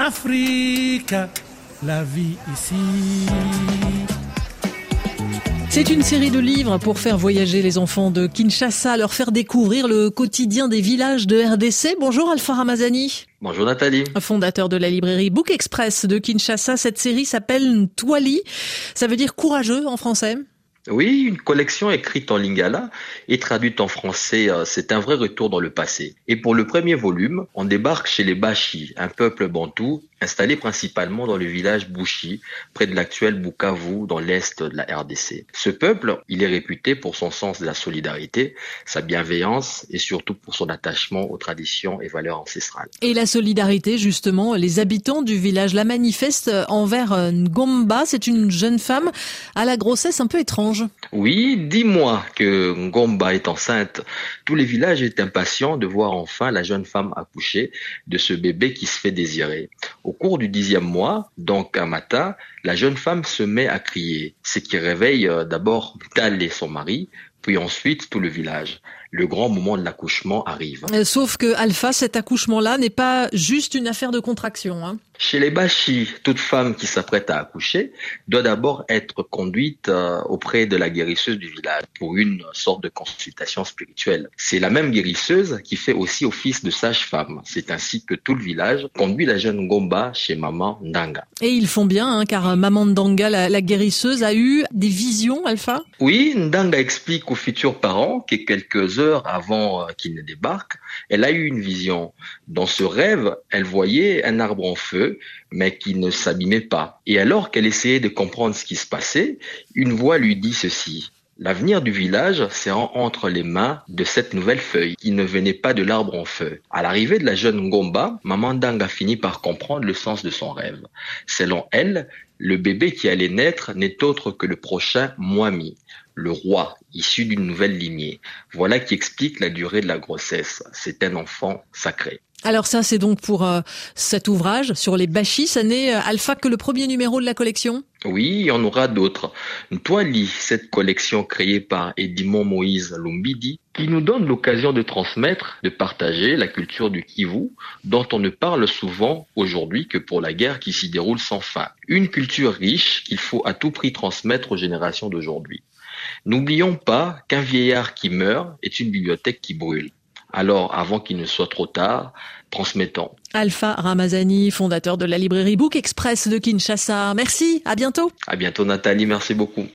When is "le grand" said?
69.10-69.48